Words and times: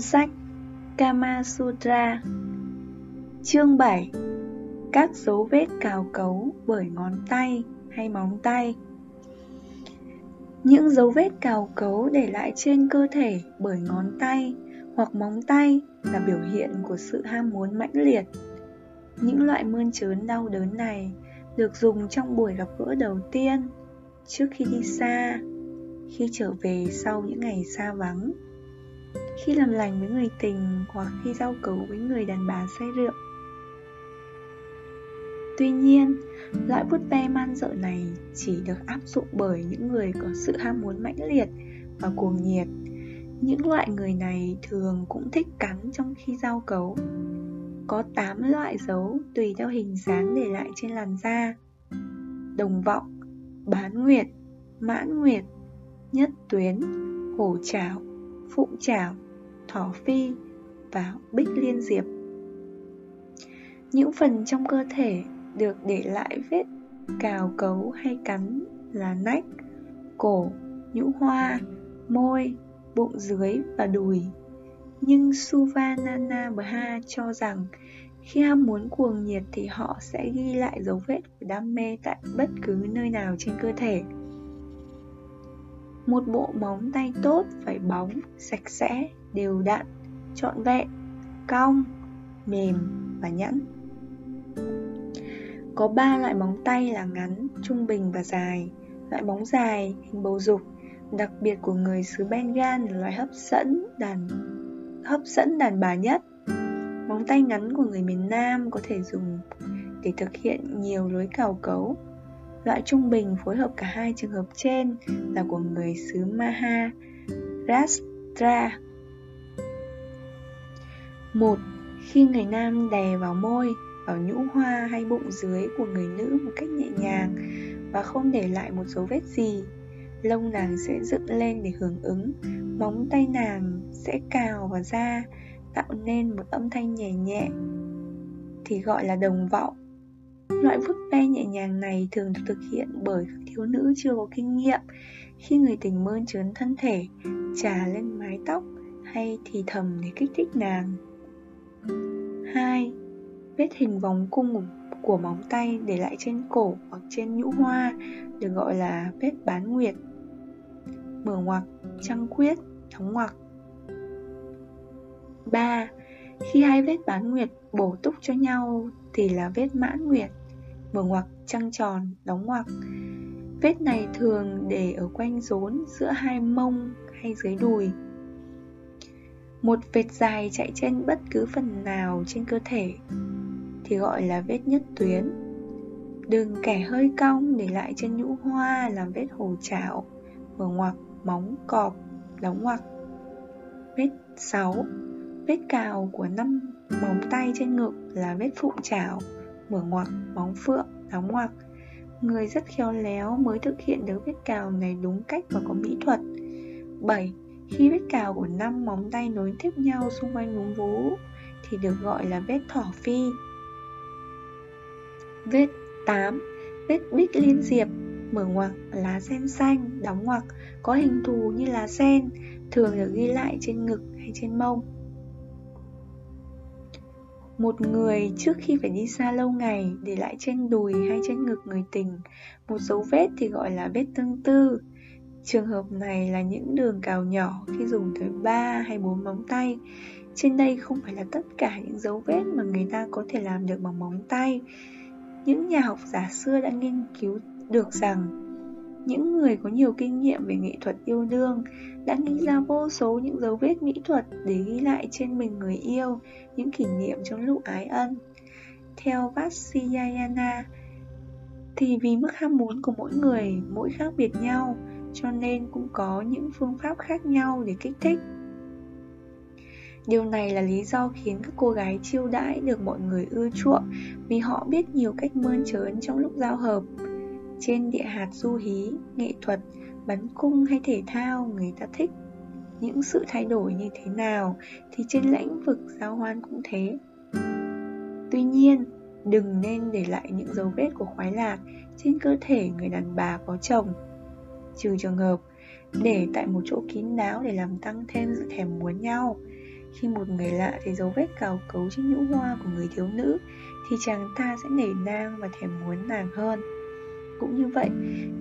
Cuốn 0.00 0.04
sách 0.04 0.30
Kama 0.96 1.42
Sutra. 1.42 2.22
Chương 3.42 3.78
7 3.78 4.10
Các 4.92 5.14
dấu 5.14 5.48
vết 5.50 5.66
cào 5.80 6.06
cấu 6.12 6.54
bởi 6.66 6.86
ngón 6.90 7.12
tay 7.28 7.62
hay 7.90 8.08
móng 8.08 8.38
tay. 8.42 8.74
Những 10.64 10.90
dấu 10.90 11.10
vết 11.10 11.28
cào 11.40 11.70
cấu 11.74 12.08
để 12.08 12.30
lại 12.30 12.52
trên 12.56 12.88
cơ 12.88 13.06
thể 13.12 13.40
bởi 13.58 13.80
ngón 13.80 14.16
tay 14.20 14.54
hoặc 14.96 15.14
móng 15.14 15.42
tay 15.42 15.80
là 16.02 16.22
biểu 16.26 16.40
hiện 16.52 16.70
của 16.82 16.96
sự 16.96 17.22
ham 17.24 17.50
muốn 17.50 17.78
mãnh 17.78 17.92
liệt. 17.92 18.24
Những 19.20 19.42
loại 19.42 19.64
mơn 19.64 19.92
trớn 19.92 20.26
đau 20.26 20.48
đớn 20.48 20.76
này 20.76 21.12
được 21.56 21.76
dùng 21.76 22.08
trong 22.08 22.36
buổi 22.36 22.54
gặp 22.54 22.68
gỡ 22.78 22.94
đầu 22.94 23.18
tiên, 23.32 23.68
trước 24.26 24.46
khi 24.52 24.64
đi 24.64 24.82
xa, 24.82 25.38
khi 26.08 26.28
trở 26.32 26.52
về 26.62 26.86
sau 26.90 27.22
những 27.22 27.40
ngày 27.40 27.64
xa 27.64 27.92
vắng 27.92 28.32
khi 29.36 29.54
làm 29.54 29.70
lành 29.70 30.00
với 30.00 30.08
người 30.08 30.28
tình 30.40 30.84
hoặc 30.88 31.12
khi 31.24 31.34
giao 31.34 31.54
cấu 31.62 31.86
với 31.88 31.98
người 31.98 32.24
đàn 32.24 32.46
bà 32.46 32.66
say 32.78 32.88
rượu. 32.96 33.12
Tuy 35.58 35.70
nhiên, 35.70 36.16
loại 36.66 36.84
bút 36.84 37.00
ve 37.10 37.28
man 37.28 37.54
dợ 37.54 37.68
này 37.74 38.06
chỉ 38.34 38.60
được 38.66 38.86
áp 38.86 39.00
dụng 39.04 39.26
bởi 39.32 39.64
những 39.70 39.88
người 39.88 40.12
có 40.20 40.28
sự 40.34 40.56
ham 40.56 40.80
muốn 40.80 41.02
mãnh 41.02 41.16
liệt 41.28 41.48
và 41.98 42.10
cuồng 42.16 42.42
nhiệt. 42.42 42.68
Những 43.40 43.66
loại 43.66 43.88
người 43.88 44.14
này 44.14 44.58
thường 44.62 45.04
cũng 45.08 45.30
thích 45.30 45.46
cắn 45.58 45.76
trong 45.92 46.14
khi 46.18 46.36
giao 46.36 46.62
cấu. 46.66 46.96
Có 47.86 48.02
8 48.14 48.42
loại 48.42 48.76
dấu 48.78 49.18
tùy 49.34 49.54
theo 49.58 49.68
hình 49.68 49.96
dáng 49.96 50.34
để 50.34 50.44
lại 50.48 50.70
trên 50.76 50.90
làn 50.90 51.16
da. 51.22 51.54
Đồng 52.56 52.82
vọng, 52.82 53.20
bán 53.66 54.02
nguyệt, 54.02 54.26
mãn 54.80 55.18
nguyệt, 55.18 55.44
nhất 56.12 56.30
tuyến, 56.48 56.80
hổ 57.38 57.56
trảo, 57.62 58.02
phụng 58.50 58.76
trảo, 58.80 59.14
thỏ 59.72 59.92
phi 60.04 60.32
và 60.92 61.14
bích 61.32 61.48
liên 61.48 61.80
diệp. 61.80 62.04
Những 63.92 64.12
phần 64.12 64.44
trong 64.44 64.66
cơ 64.66 64.84
thể 64.96 65.22
được 65.56 65.76
để 65.86 66.02
lại 66.06 66.38
vết 66.50 66.64
cào 67.20 67.52
cấu 67.56 67.90
hay 67.90 68.18
cắn 68.24 68.64
là 68.92 69.14
nách, 69.14 69.44
cổ, 70.18 70.50
nhũ 70.92 71.10
hoa, 71.18 71.60
môi, 72.08 72.54
bụng 72.94 73.18
dưới 73.18 73.58
và 73.78 73.86
đùi. 73.86 74.22
Nhưng 75.00 75.32
Suvanana 75.32 76.50
Bha 76.50 77.00
cho 77.06 77.32
rằng 77.32 77.66
khi 78.22 78.40
ham 78.40 78.66
muốn 78.66 78.88
cuồng 78.88 79.24
nhiệt 79.24 79.42
thì 79.52 79.66
họ 79.66 79.96
sẽ 80.00 80.30
ghi 80.34 80.54
lại 80.54 80.82
dấu 80.82 81.00
vết 81.06 81.20
của 81.40 81.46
đam 81.46 81.74
mê 81.74 81.96
tại 82.02 82.16
bất 82.36 82.50
cứ 82.62 82.86
nơi 82.92 83.10
nào 83.10 83.34
trên 83.38 83.54
cơ 83.62 83.72
thể. 83.76 84.02
Một 86.06 86.24
bộ 86.26 86.50
móng 86.60 86.90
tay 86.92 87.12
tốt 87.22 87.46
phải 87.64 87.78
bóng, 87.78 88.10
sạch 88.38 88.70
sẽ, 88.70 89.08
đều 89.32 89.62
đặn, 89.62 89.86
trọn 90.34 90.62
vẹn, 90.62 90.88
cong, 91.46 91.84
mềm 92.46 92.76
và 93.20 93.28
nhẵn. 93.28 93.60
Có 95.74 95.88
ba 95.88 96.18
loại 96.18 96.34
móng 96.34 96.56
tay 96.64 96.92
là 96.92 97.04
ngắn, 97.04 97.46
trung 97.62 97.86
bình 97.86 98.12
và 98.12 98.22
dài. 98.22 98.70
Loại 99.10 99.22
móng 99.22 99.44
dài, 99.44 99.94
hình 100.02 100.22
bầu 100.22 100.40
dục, 100.40 100.60
đặc 101.12 101.30
biệt 101.40 101.58
của 101.62 101.74
người 101.74 102.02
xứ 102.02 102.24
Bengal 102.24 102.86
là 102.90 102.98
loại 102.98 103.12
hấp 103.12 103.28
dẫn 103.32 103.86
đàn 103.98 104.28
hấp 105.04 105.20
dẫn 105.24 105.58
đàn 105.58 105.80
bà 105.80 105.94
nhất. 105.94 106.22
Móng 107.08 107.24
tay 107.28 107.42
ngắn 107.42 107.76
của 107.76 107.84
người 107.84 108.02
miền 108.02 108.28
Nam 108.28 108.70
có 108.70 108.80
thể 108.82 109.02
dùng 109.02 109.38
để 110.02 110.12
thực 110.16 110.36
hiện 110.36 110.80
nhiều 110.80 111.08
lối 111.08 111.28
cào 111.32 111.58
cấu. 111.62 111.96
Loại 112.64 112.82
trung 112.84 113.10
bình 113.10 113.36
phối 113.44 113.56
hợp 113.56 113.72
cả 113.76 113.86
hai 113.86 114.14
trường 114.16 114.30
hợp 114.30 114.46
trên 114.54 114.96
là 115.08 115.44
của 115.48 115.58
người 115.58 115.94
xứ 115.94 116.24
Maharashtra 116.24 118.70
một 121.34 121.58
Khi 122.02 122.24
người 122.24 122.44
nam 122.44 122.90
đè 122.90 123.16
vào 123.16 123.34
môi, 123.34 123.68
vào 124.06 124.16
nhũ 124.16 124.44
hoa 124.52 124.88
hay 124.90 125.04
bụng 125.04 125.30
dưới 125.30 125.68
của 125.78 125.86
người 125.86 126.08
nữ 126.18 126.38
một 126.44 126.50
cách 126.56 126.68
nhẹ 126.68 126.88
nhàng 126.98 127.34
và 127.92 128.02
không 128.02 128.30
để 128.30 128.48
lại 128.48 128.70
một 128.70 128.84
dấu 128.86 129.06
vết 129.06 129.24
gì, 129.24 129.62
lông 130.22 130.50
nàng 130.50 130.76
sẽ 130.86 130.98
dựng 131.02 131.26
lên 131.26 131.62
để 131.62 131.70
hưởng 131.78 132.02
ứng, 132.02 132.32
móng 132.78 133.06
tay 133.10 133.26
nàng 133.26 133.80
sẽ 133.92 134.20
cào 134.30 134.68
vào 134.72 134.82
da, 134.82 135.22
tạo 135.74 135.88
nên 136.04 136.36
một 136.36 136.50
âm 136.50 136.70
thanh 136.70 136.94
nhẹ 136.94 137.12
nhẹ, 137.12 137.48
thì 138.64 138.80
gọi 138.80 139.04
là 139.04 139.16
đồng 139.16 139.48
vọng. 139.48 139.76
Loại 140.48 140.78
vuốt 140.78 140.94
ve 141.12 141.26
nhẹ 141.26 141.44
nhàng 141.44 141.80
này 141.80 142.08
thường 142.12 142.32
được 142.32 142.42
thực 142.46 142.58
hiện 142.72 142.88
bởi 143.04 143.24
các 143.26 143.40
thiếu 143.46 143.66
nữ 143.66 143.92
chưa 143.96 144.14
có 144.14 144.28
kinh 144.36 144.56
nghiệm 144.56 144.80
khi 145.38 145.56
người 145.56 145.76
tình 145.80 146.04
mơn 146.04 146.26
trớn 146.26 146.52
thân 146.54 146.74
thể, 146.78 147.06
trà 147.56 147.86
lên 147.86 148.18
mái 148.18 148.38
tóc 148.46 148.64
hay 149.04 149.38
thì 149.44 149.64
thầm 149.66 150.00
để 150.02 150.08
kích 150.16 150.30
thích 150.34 150.48
nàng. 150.54 151.09
2. 152.54 152.92
Vết 153.56 153.68
hình 153.74 153.98
vòng 153.98 154.26
cung 154.30 154.66
của 155.02 155.18
móng 155.18 155.42
tay 155.50 155.80
để 155.86 155.96
lại 155.96 156.16
trên 156.18 156.42
cổ 156.48 156.76
hoặc 156.90 157.02
trên 157.08 157.36
nhũ 157.36 157.50
hoa 157.50 157.92
được 158.40 158.48
gọi 158.48 158.74
là 158.74 159.12
vết 159.20 159.32
bán 159.44 159.72
nguyệt. 159.72 159.94
Mở 161.24 161.36
ngoặc, 161.36 161.62
trăng 162.00 162.26
khuyết, 162.30 162.58
đóng 162.92 163.12
ngoặc. 163.12 163.34
3. 165.52 165.88
Khi 166.40 166.62
hai 166.62 166.82
vết 166.82 166.96
bán 167.06 167.30
nguyệt 167.30 167.48
bổ 167.72 167.96
túc 168.02 168.14
cho 168.20 168.34
nhau 168.34 168.90
thì 169.14 169.28
là 169.28 169.52
vết 169.54 169.74
mãn 169.74 170.04
nguyệt, 170.04 170.30
mở 170.92 171.02
ngoặc, 171.02 171.26
trăng 171.46 171.70
tròn, 171.70 172.10
đóng 172.24 172.46
ngoặc. 172.46 172.66
Vết 173.62 173.80
này 173.80 174.08
thường 174.14 174.68
để 174.68 174.92
ở 174.92 175.08
quanh 175.12 175.40
rốn 175.40 175.84
giữa 175.86 176.10
hai 176.10 176.40
mông 176.40 176.90
hay 177.22 177.34
dưới 177.34 177.56
đùi 177.56 177.90
một 179.62 179.78
vệt 179.92 180.12
dài 180.12 180.48
chạy 180.52 180.72
trên 180.74 181.06
bất 181.06 181.18
cứ 181.30 181.46
phần 181.46 181.84
nào 181.84 182.24
trên 182.26 182.44
cơ 182.44 182.58
thể, 182.64 182.94
thì 183.84 183.96
gọi 183.96 184.22
là 184.22 184.40
vết 184.40 184.60
nhất 184.66 184.82
tuyến. 184.96 185.30
Đường 186.28 186.54
kẻ 186.62 186.80
hơi 186.80 187.10
cong 187.18 187.56
để 187.56 187.68
lại 187.68 187.92
trên 187.96 188.16
nhũ 188.16 188.36
hoa 188.42 188.88
làm 188.88 189.12
vết 189.12 189.26
hổ 189.36 189.56
chảo 189.60 190.06
mở 190.58 190.68
ngoặc, 190.68 190.94
móng 191.24 191.54
cọp, 191.66 191.96
đóng 192.40 192.62
ngoặc. 192.62 192.82
Vết 193.96 194.08
6 194.36 194.84
vết 195.46 195.58
cào 195.68 196.10
của 196.12 196.26
năm 196.26 196.60
móng 197.02 197.20
tay 197.30 197.52
trên 197.54 197.76
ngực 197.76 197.92
là 198.14 198.34
vết 198.34 198.50
phụ 198.56 198.72
chảo 198.82 199.18
mở 199.68 199.82
ngoặc, 199.82 200.08
móng 200.34 200.54
phượng, 200.56 200.86
đóng 201.10 201.28
ngoặc. 201.28 201.50
Người 202.20 202.46
rất 202.46 202.66
khéo 202.66 202.92
léo 202.92 203.36
mới 203.36 203.58
thực 203.58 203.80
hiện 203.80 204.06
được 204.06 204.26
vết 204.26 204.32
cào 204.44 204.70
này 204.70 204.96
đúng 205.02 205.22
cách 205.22 205.44
và 205.50 205.60
có 205.68 205.74
mỹ 205.74 205.96
thuật. 206.00 206.20
7 207.00 207.32
khi 207.70 207.90
vết 207.90 208.00
cào 208.08 208.34
của 208.34 208.46
năm 208.46 208.84
móng 208.84 209.10
tay 209.10 209.28
nối 209.28 209.54
tiếp 209.58 209.78
nhau 209.78 210.10
xung 210.10 210.36
quanh 210.36 210.54
núm 210.54 210.74
vú 210.74 211.16
thì 211.68 211.76
được 211.82 211.94
gọi 212.02 212.26
là 212.26 212.40
vết 212.40 212.60
thỏ 212.68 212.92
phi. 212.94 213.20
Vết 215.44 215.68
8. 216.06 216.42
Vết 216.88 216.98
bích 217.12 217.36
liên 217.36 217.62
diệp 217.62 217.88
mở 218.32 218.44
ngoặc 218.44 218.72
lá 218.92 219.20
sen 219.20 219.48
xanh, 219.48 220.00
đóng 220.02 220.24
ngoặc 220.24 220.44
có 220.82 220.94
hình 220.94 221.22
thù 221.24 221.52
như 221.56 221.66
lá 221.66 221.86
sen, 221.86 222.28
thường 222.70 222.96
được 222.96 223.12
ghi 223.14 223.26
lại 223.26 223.58
trên 223.60 223.86
ngực 223.86 224.00
hay 224.18 224.30
trên 224.34 224.58
mông. 224.58 224.80
Một 227.58 227.80
người 227.80 228.32
trước 228.36 228.56
khi 228.58 228.78
phải 228.82 228.90
đi 228.90 229.06
xa 229.06 229.32
lâu 229.32 229.50
ngày 229.50 229.92
để 230.02 230.16
lại 230.16 230.36
trên 230.38 230.70
đùi 230.70 230.94
hay 231.08 231.20
trên 231.26 231.46
ngực 231.46 231.60
người 231.64 231.84
tình 231.92 232.18
một 232.68 232.78
dấu 232.78 233.04
vết 233.10 233.28
thì 233.38 233.48
gọi 233.48 233.70
là 233.70 233.90
vết 233.94 234.04
tương 234.14 234.42
tư 234.42 234.80
Trường 235.44 235.66
hợp 235.66 235.92
này 235.92 236.30
là 236.30 236.42
những 236.42 236.74
đường 236.74 237.00
cào 237.02 237.24
nhỏ 237.24 237.66
khi 237.78 237.86
dùng 237.86 238.14
tới 238.20 238.28
3 238.42 238.84
hay 238.86 238.98
4 238.98 239.24
móng 239.24 239.44
tay. 239.48 239.78
Trên 240.34 240.56
đây 240.56 240.76
không 240.76 241.00
phải 241.04 241.14
là 241.14 241.24
tất 241.32 241.46
cả 241.58 241.78
những 241.78 241.98
dấu 241.98 242.22
vết 242.26 242.42
mà 242.54 242.62
người 242.62 242.86
ta 242.90 243.08
có 243.10 243.24
thể 243.28 243.40
làm 243.40 243.66
được 243.66 243.80
bằng 243.80 243.98
móng 243.98 244.20
tay. 244.28 244.60
Những 245.44 245.68
nhà 245.68 245.80
học 245.80 245.98
giả 246.06 246.28
xưa 246.32 246.60
đã 246.60 246.70
nghiên 246.70 247.04
cứu 247.20 247.38
được 247.70 247.92
rằng 247.92 248.46
những 249.06 249.32
người 249.32 249.56
có 249.56 249.68
nhiều 249.68 249.92
kinh 249.92 250.20
nghiệm 250.20 250.44
về 250.44 250.54
nghệ 250.54 250.76
thuật 250.80 250.96
yêu 251.04 251.24
đương 251.24 251.64
đã 252.06 252.14
nghĩ 252.14 252.38
ra 252.46 252.60
vô 252.60 252.88
số 252.88 253.18
những 253.18 253.40
dấu 253.40 253.56
vết 253.56 253.82
mỹ 253.82 253.94
thuật 254.04 254.26
để 254.44 254.54
ghi 254.66 254.80
lại 254.80 255.08
trên 255.10 255.38
mình 255.38 255.58
người 255.58 255.74
yêu 255.74 256.20
những 256.56 256.70
kỷ 256.70 256.84
niệm 256.84 257.18
trong 257.24 257.40
lúc 257.40 257.64
ái 257.64 257.86
ân. 257.86 258.16
Theo 258.96 259.32
Vatsayana, 259.36 260.64
thì 261.76 261.98
vì 262.02 262.16
mức 262.16 262.34
ham 262.34 262.56
muốn 262.56 262.82
của 262.82 262.92
mỗi 262.96 263.10
người 263.14 263.62
mỗi 263.70 263.90
khác 263.90 264.12
biệt 264.16 264.32
nhau, 264.42 264.76
cho 265.14 265.30
nên 265.30 265.66
cũng 265.72 265.88
có 265.92 266.22
những 266.22 266.50
phương 266.54 266.78
pháp 266.78 266.98
khác 266.98 267.26
nhau 267.26 267.62
để 267.66 267.76
kích 267.80 267.96
thích. 268.00 268.18
Điều 270.06 270.24
này 270.24 270.50
là 270.50 270.60
lý 270.60 270.84
do 270.84 271.08
khiến 271.08 271.38
các 271.42 271.52
cô 271.56 271.70
gái 271.70 271.98
chiêu 272.02 272.26
đãi 272.26 272.60
được 272.60 272.80
mọi 272.80 273.00
người 273.00 273.26
ưa 273.30 273.50
chuộng 273.50 273.90
vì 274.28 274.38
họ 274.38 274.66
biết 274.68 274.94
nhiều 274.94 275.14
cách 275.18 275.36
mơn 275.36 275.62
trớn 275.64 276.00
trong 276.00 276.18
lúc 276.18 276.32
giao 276.36 276.56
hợp. 276.56 276.82
Trên 277.60 277.90
địa 277.90 278.02
hạt 278.02 278.28
du 278.32 278.54
hí, 278.54 278.90
nghệ 279.16 279.32
thuật, 279.42 279.60
bắn 280.06 280.28
cung 280.34 280.64
hay 280.64 280.80
thể 280.84 281.02
thao, 281.06 281.52
người 281.56 281.72
ta 281.80 281.86
thích 281.92 282.10
những 282.80 283.02
sự 283.02 283.24
thay 283.28 283.44
đổi 283.44 283.74
như 283.74 283.88
thế 283.94 284.10
nào 284.10 284.56
thì 284.90 285.04
trên 285.08 285.22
lĩnh 285.24 285.64
vực 285.64 285.78
giao 286.00 286.16
hoan 286.16 286.40
cũng 286.42 286.60
thế. 286.64 286.98
Tuy 288.30 288.42
nhiên, 288.42 288.84
đừng 289.24 289.60
nên 289.60 289.92
để 289.92 290.04
lại 290.08 290.30
những 290.32 290.54
dấu 290.54 290.72
vết 290.76 290.90
của 290.94 291.04
khoái 291.04 291.32
lạc 291.32 291.58
trên 291.96 292.18
cơ 292.18 292.36
thể 292.40 292.70
người 292.78 292.88
đàn 292.88 293.16
bà 293.16 293.38
có 293.46 293.56
chồng 293.56 293.92
trừ 294.80 294.96
trường 294.98 295.16
hợp 295.16 295.40
để 296.02 296.26
tại 296.34 296.46
một 296.46 296.60
chỗ 296.64 296.82
kín 296.88 297.16
đáo 297.16 297.42
để 297.42 297.52
làm 297.52 297.78
tăng 297.78 298.04
thêm 298.08 298.34
sự 298.34 298.48
thèm 298.50 298.78
muốn 298.78 299.00
nhau. 299.00 299.36
Khi 299.92 300.08
một 300.08 300.28
người 300.28 300.50
lạ 300.50 300.78
thấy 300.84 300.94
dấu 300.94 301.12
vết 301.16 301.26
cào 301.40 301.60
cấu 301.72 301.90
trên 301.90 302.12
nhũ 302.12 302.34
hoa 302.34 302.58
của 302.64 302.70
người 302.74 302.88
thiếu 302.94 303.08
nữ 303.14 303.38
Thì 303.90 303.96
chàng 304.06 304.28
ta 304.36 304.56
sẽ 304.62 304.68
nể 304.70 304.86
nang 305.04 305.36
và 305.40 305.48
thèm 305.60 305.70
muốn 305.80 306.08
nàng 306.08 306.28
hơn. 306.34 306.60
Cũng 307.40 307.56
như 307.56 307.66
vậy, 307.66 307.90